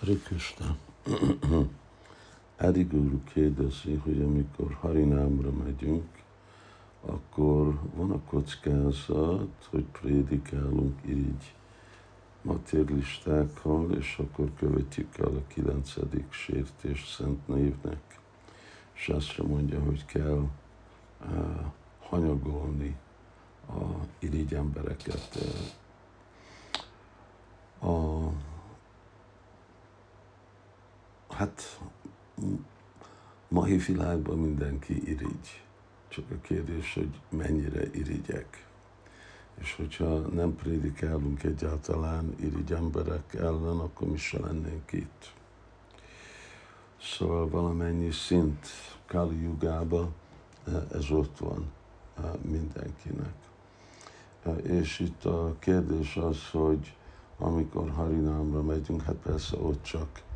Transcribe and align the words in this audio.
Hare 0.00 0.14
Krishna. 0.24 0.76
Adi 2.56 2.82
Guru 2.82 3.22
kérdezi, 3.24 3.94
hogy 3.94 4.22
amikor 4.22 4.72
Harinámra 4.80 5.52
megyünk, 5.52 6.08
akkor 7.00 7.80
van 7.94 8.10
a 8.10 8.20
kockázat, 8.20 9.68
hogy 9.70 9.84
prédikálunk 9.84 10.98
így 11.08 11.54
materialistákkal, 12.42 13.92
és 13.92 14.18
akkor 14.18 14.50
követjük 14.56 15.18
el 15.18 15.26
a 15.36 15.46
kilencedik 15.46 16.32
sértés 16.32 17.14
szent 17.16 17.48
névnek. 17.48 18.20
És 18.92 19.08
azt 19.08 19.38
mondja, 19.38 19.80
hogy 19.80 20.04
kell 20.04 20.48
uh, 21.20 21.60
hanyagolni 22.00 22.96
a 23.68 23.82
irigy 24.18 24.54
embereket. 24.54 25.38
Uh, 27.80 27.90
a 27.90 28.32
Hát 31.38 31.80
mai 33.48 33.76
világban 33.76 34.38
mindenki 34.38 35.08
irigy. 35.10 35.62
Csak 36.08 36.24
a 36.30 36.40
kérdés, 36.40 36.94
hogy 36.94 37.20
mennyire 37.28 37.90
irigyek. 37.92 38.66
És 39.60 39.74
hogyha 39.74 40.18
nem 40.18 40.56
prédikálunk 40.56 41.42
egyáltalán 41.42 42.34
irigy 42.40 42.72
emberek 42.72 43.34
ellen, 43.34 43.78
akkor 43.78 44.08
mi 44.08 44.16
se 44.16 44.38
lennénk 44.40 44.92
itt. 44.92 45.32
Szóval 47.00 47.48
valamennyi 47.48 48.10
szint 48.10 48.66
Kali 49.06 49.42
Jugában 49.42 50.14
ez 50.92 51.10
ott 51.10 51.38
van 51.38 51.70
mindenkinek. 52.42 53.34
És 54.62 54.98
itt 54.98 55.24
a 55.24 55.56
kérdés 55.58 56.16
az, 56.16 56.50
hogy 56.50 56.96
amikor 57.38 57.90
Harinámra 57.90 58.62
megyünk, 58.62 59.02
hát 59.02 59.16
persze 59.16 59.56
ott 59.56 59.82
csak 59.82 60.26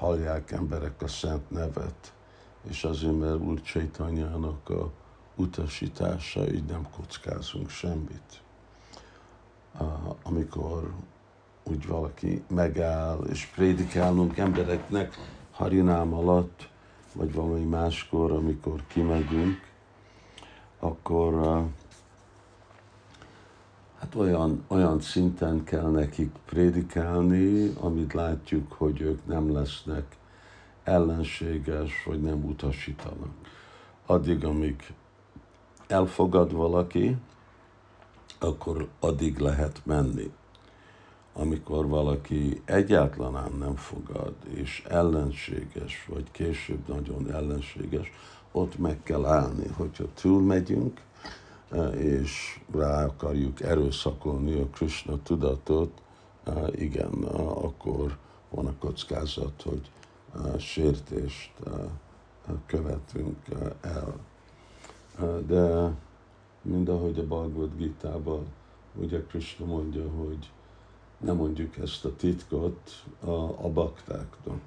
hallják 0.00 0.50
emberek 0.50 1.02
a 1.02 1.08
szent 1.08 1.50
nevet, 1.50 2.12
és 2.68 2.84
azért, 2.84 3.18
mert 3.18 3.40
Úr 3.40 3.62
Csaitanyának 3.62 4.68
a 4.68 4.90
utasítása, 5.36 6.52
így 6.52 6.64
nem 6.64 6.88
kockázunk 6.96 7.70
semmit. 7.70 8.42
Amikor 10.22 10.94
úgy 11.62 11.86
valaki 11.86 12.42
megáll, 12.48 13.18
és 13.30 13.46
prédikálunk 13.46 14.38
embereknek 14.38 15.14
harinám 15.50 16.14
alatt, 16.14 16.68
vagy 17.14 17.34
valami 17.34 17.64
máskor, 17.64 18.32
amikor 18.32 18.82
kimegyünk, 18.86 19.58
akkor 20.78 21.62
hát 24.10 24.20
olyan, 24.20 24.64
olyan 24.68 25.00
szinten 25.00 25.64
kell 25.64 25.90
nekik 25.90 26.30
prédikálni, 26.44 27.72
amit 27.80 28.12
látjuk, 28.12 28.72
hogy 28.72 29.00
ők 29.00 29.26
nem 29.26 29.52
lesznek 29.52 30.16
ellenséges, 30.84 32.04
vagy 32.04 32.20
nem 32.22 32.44
utasítanak. 32.44 33.34
Addig, 34.06 34.44
amíg 34.44 34.94
elfogad 35.86 36.52
valaki, 36.52 37.16
akkor 38.38 38.88
addig 39.00 39.38
lehet 39.38 39.80
menni. 39.84 40.32
Amikor 41.32 41.88
valaki 41.88 42.62
egyáltalán 42.64 43.52
nem 43.58 43.74
fogad, 43.74 44.34
és 44.54 44.84
ellenséges, 44.88 46.06
vagy 46.08 46.30
később 46.30 46.88
nagyon 46.88 47.32
ellenséges, 47.32 48.12
ott 48.52 48.78
meg 48.78 49.02
kell 49.02 49.24
állni. 49.24 49.66
Hogyha 49.76 50.04
túlmegyünk, 50.14 51.00
és 51.96 52.60
rá 52.72 53.04
akarjuk 53.04 53.60
erőszakolni 53.60 54.60
a 54.60 54.66
Krishna 54.66 55.22
tudatot, 55.22 56.02
igen, 56.70 57.12
akkor 57.12 58.18
van 58.50 58.66
a 58.66 58.74
kockázat, 58.78 59.62
hogy 59.62 59.90
sértést 60.58 61.52
követünk 62.66 63.36
el. 63.80 64.14
De 65.46 65.94
mind 66.62 66.88
ahogy 66.88 67.18
a 67.18 67.26
Bhagavad 67.26 67.76
Gita-ban 67.76 68.46
ugye 68.94 69.22
Krishna 69.26 69.66
mondja, 69.66 70.10
hogy 70.10 70.50
nem 71.18 71.36
mondjuk 71.36 71.76
ezt 71.76 72.04
a 72.04 72.16
titkot 72.16 73.04
a, 73.20 73.30
a 73.64 73.68
baktáknak. 73.72 74.60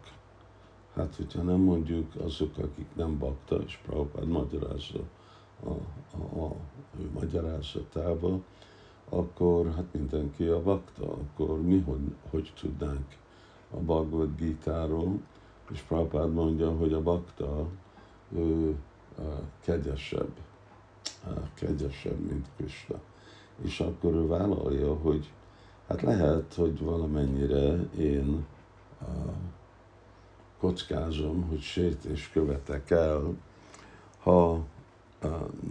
Hát, 0.96 1.16
hogyha 1.16 1.42
nem 1.42 1.60
mondjuk 1.60 2.16
azok, 2.16 2.58
akik 2.58 2.88
nem 2.96 3.18
bakta, 3.18 3.56
és 3.56 3.80
Prabhupád 3.86 4.28
magyarázza, 4.28 5.00
a, 5.64 5.70
a, 6.18 6.44
a 6.44 6.56
ő 7.00 7.10
magyarázatába, 7.14 8.40
akkor 9.10 9.74
hát 9.76 9.86
mindenki 9.92 10.46
a 10.46 10.62
bakta, 10.62 11.12
akkor 11.12 11.62
mi 11.62 11.80
hogy, 11.80 12.16
hogy 12.30 12.54
tudnánk 12.60 13.18
a 13.72 13.78
Bhagavad 13.78 14.36
Gita-ról, 14.36 15.20
és 15.72 15.82
Prabhupád 15.82 16.34
mondja, 16.34 16.72
hogy 16.72 16.94
a 16.94 17.02
bakta 17.02 17.68
ő 18.36 18.76
a 19.18 19.22
kegyesebb, 19.60 20.32
a 21.26 21.54
kegyesebb, 21.54 22.20
mint 22.20 22.48
Krishna. 22.56 23.00
És 23.62 23.80
akkor 23.80 24.14
ő 24.14 24.28
vállalja, 24.28 24.94
hogy 24.96 25.32
hát 25.88 26.02
lehet, 26.02 26.54
hogy 26.54 26.80
valamennyire 26.80 27.90
én 27.98 28.46
a, 29.02 29.06
kockázom, 30.60 31.48
hogy 31.50 31.62
sértés 31.62 32.30
követek 32.30 32.92
el, 32.92 33.36
ha 34.20 34.60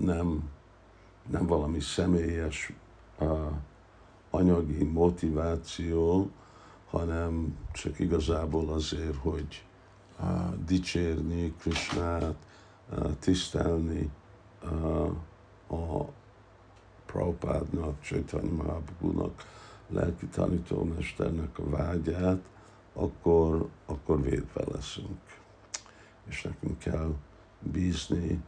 nem, 0.01 0.51
nem 1.31 1.47
valami 1.47 1.81
személyes 1.81 2.73
anyagi 4.31 4.85
motiváció, 4.85 6.31
hanem 6.91 7.57
csak 7.73 7.99
igazából 7.99 8.73
azért, 8.73 9.17
hogy 9.17 9.65
dicsérni 10.65 11.55
Krishnát, 11.59 12.37
tisztelni 13.19 14.11
a 15.69 16.05
Prabhupádnak, 17.07 18.03
Chaitanya 18.03 18.53
Mahaprabhu-nak, 18.53 19.43
lelki 19.89 20.27
tanítómesternek 20.27 21.59
a 21.59 21.69
vágyát, 21.69 22.41
akkor, 22.93 23.69
akkor 23.87 24.23
védve 24.23 24.65
leszünk. 24.73 25.21
És 26.29 26.43
nekünk 26.43 26.79
kell 26.79 27.15
bízni 27.61 28.43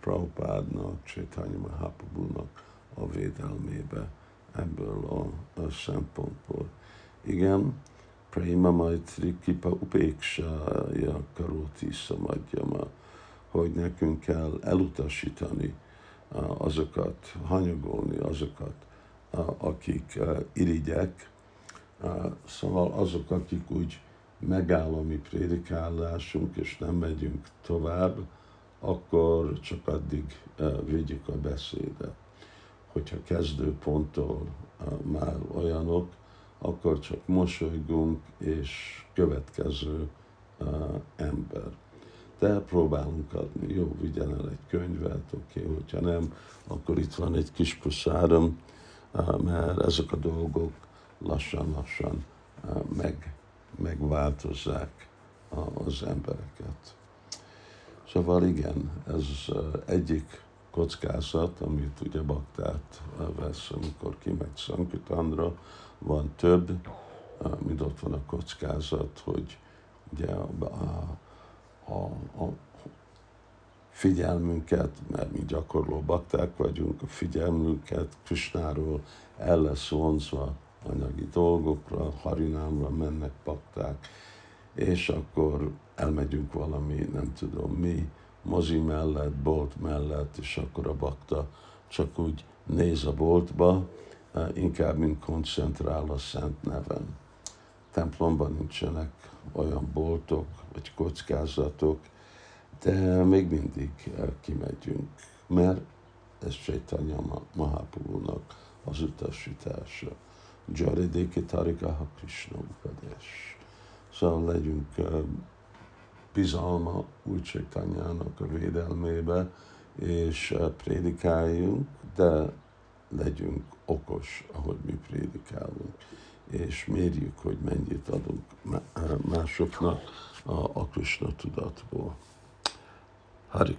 Prabhupádnak, 0.00 1.04
Chaitanya 1.04 1.58
Mahaprabhu-nak 1.58 2.64
a 2.94 3.06
védelmébe 3.08 4.08
ebből 4.56 5.04
a, 5.04 5.26
a 5.60 5.70
szempontból. 5.70 6.68
Igen, 7.20 7.74
Prema 8.30 8.70
Maitri 8.70 9.38
Kipa 9.40 9.68
Upéksája 9.68 11.20
Karoti 11.34 11.92
Samadjama, 11.92 12.86
hogy 13.50 13.72
nekünk 13.72 14.20
kell 14.20 14.58
elutasítani 14.62 15.74
azokat, 16.58 17.36
hanyagolni 17.44 18.16
azokat, 18.16 18.74
akik 19.58 20.18
irigyek, 20.52 21.30
szóval 22.46 22.92
azok, 22.92 23.30
akik 23.30 23.70
úgy 23.70 24.00
megáll 24.38 24.92
a 24.92 25.02
mi 25.02 25.16
prédikálásunk, 25.16 26.56
és 26.56 26.78
nem 26.78 26.94
megyünk 26.94 27.46
tovább, 27.62 28.18
akkor 28.80 29.60
csak 29.60 29.88
addig 29.88 30.24
vigyük 30.84 31.28
a 31.28 31.36
beszédet. 31.36 32.14
Hogyha 32.92 33.16
kezdőponttól 33.24 34.46
már 35.02 35.36
olyanok, 35.54 36.08
akkor 36.58 36.98
csak 36.98 37.26
mosolygunk, 37.26 38.20
és 38.38 39.02
következő 39.14 40.08
ember. 41.16 41.76
De 42.38 42.60
próbálunk 42.60 43.32
adni, 43.32 43.74
jó, 43.74 43.96
vigyen 44.00 44.48
egy 44.48 44.58
könyvet, 44.68 45.32
oké, 45.32 45.60
okay, 45.60 45.74
hogyha 45.74 46.00
nem, 46.00 46.34
akkor 46.66 46.98
itt 46.98 47.14
van 47.14 47.34
egy 47.34 47.52
kis 47.52 47.74
puszárom, 47.74 48.60
mert 49.44 49.80
ezek 49.80 50.12
a 50.12 50.16
dolgok 50.16 50.72
lassan-lassan 51.18 52.24
meg, 52.96 53.34
megváltozzák 53.76 55.08
az 55.74 56.02
embereket. 56.02 56.96
Szóval 58.12 58.44
igen, 58.44 58.90
ez 59.06 59.24
egyik 59.86 60.42
kockázat, 60.70 61.60
amit 61.60 62.00
ugye 62.06 62.22
baktát 62.22 63.02
vesz, 63.36 63.70
amikor 63.70 64.18
kimegy 64.18 64.56
Sankitandra, 64.56 65.56
van 65.98 66.32
több, 66.36 66.88
mint 67.58 67.80
ott 67.80 68.00
van 68.00 68.12
a 68.12 68.20
kockázat, 68.26 69.22
hogy 69.24 69.58
ugye 70.12 70.32
a, 70.32 70.48
a, 71.84 71.94
a 72.44 72.52
figyelmünket, 73.90 74.90
mert 75.10 75.32
mi 75.32 75.44
gyakorló 75.46 76.00
bakták 76.00 76.56
vagyunk, 76.56 77.02
a 77.02 77.06
figyelmünket 77.06 78.16
Krisnáról 78.24 79.00
el 79.36 79.60
lesz 79.60 79.88
vonzva 79.88 80.54
anyagi 80.88 81.28
dolgokra, 81.32 82.12
harinámra 82.22 82.90
mennek 82.90 83.32
bakták, 83.44 84.08
és 84.74 85.08
akkor 85.08 85.70
elmegyünk 85.94 86.52
valami, 86.52 87.08
nem 87.12 87.32
tudom 87.32 87.72
mi, 87.72 88.08
mozi 88.42 88.78
mellett, 88.78 89.32
bolt 89.32 89.80
mellett, 89.80 90.36
és 90.36 90.56
akkor 90.56 90.86
a 90.86 90.94
bakta 90.94 91.48
csak 91.88 92.18
úgy 92.18 92.44
néz 92.66 93.04
a 93.04 93.12
boltba, 93.12 93.88
inkább 94.54 94.96
mint 94.96 95.24
koncentrál 95.24 96.10
a 96.10 96.18
szent 96.18 96.62
neven. 96.62 97.16
templomban 97.90 98.52
nincsenek 98.52 99.10
olyan 99.52 99.90
boltok, 99.92 100.46
vagy 100.72 100.94
kockázatok, 100.94 101.98
de 102.82 103.24
még 103.24 103.50
mindig 103.50 103.90
kimegyünk, 104.40 105.08
mert 105.46 105.80
ez 106.46 106.54
Chaitanya 106.54 107.42
Mahaprabhu-nak 107.54 108.56
az 108.84 109.02
utasítása. 109.02 110.10
Jaridéki 110.72 111.42
Tarikaha 111.42 112.06
Krishna 112.16 112.56
Upadés. 112.56 113.57
Szóval 114.18 114.44
legyünk 114.44 114.86
bizalma 116.32 117.04
Chaitanyának 117.42 118.40
a 118.40 118.46
védelmébe, 118.46 119.50
és 119.98 120.54
prédikáljunk, 120.76 121.88
de 122.16 122.52
legyünk 123.08 123.64
okos, 123.84 124.46
ahogy 124.52 124.76
mi 124.84 124.98
prédikálunk, 125.08 125.94
és 126.50 126.86
mérjük, 126.86 127.38
hogy 127.38 127.58
mennyit 127.64 128.08
adunk 128.08 128.42
másoknak 129.28 130.00
a, 130.44 130.86
Krishna 130.86 131.34
tudatból. 131.36 132.16
Hari 133.48 133.76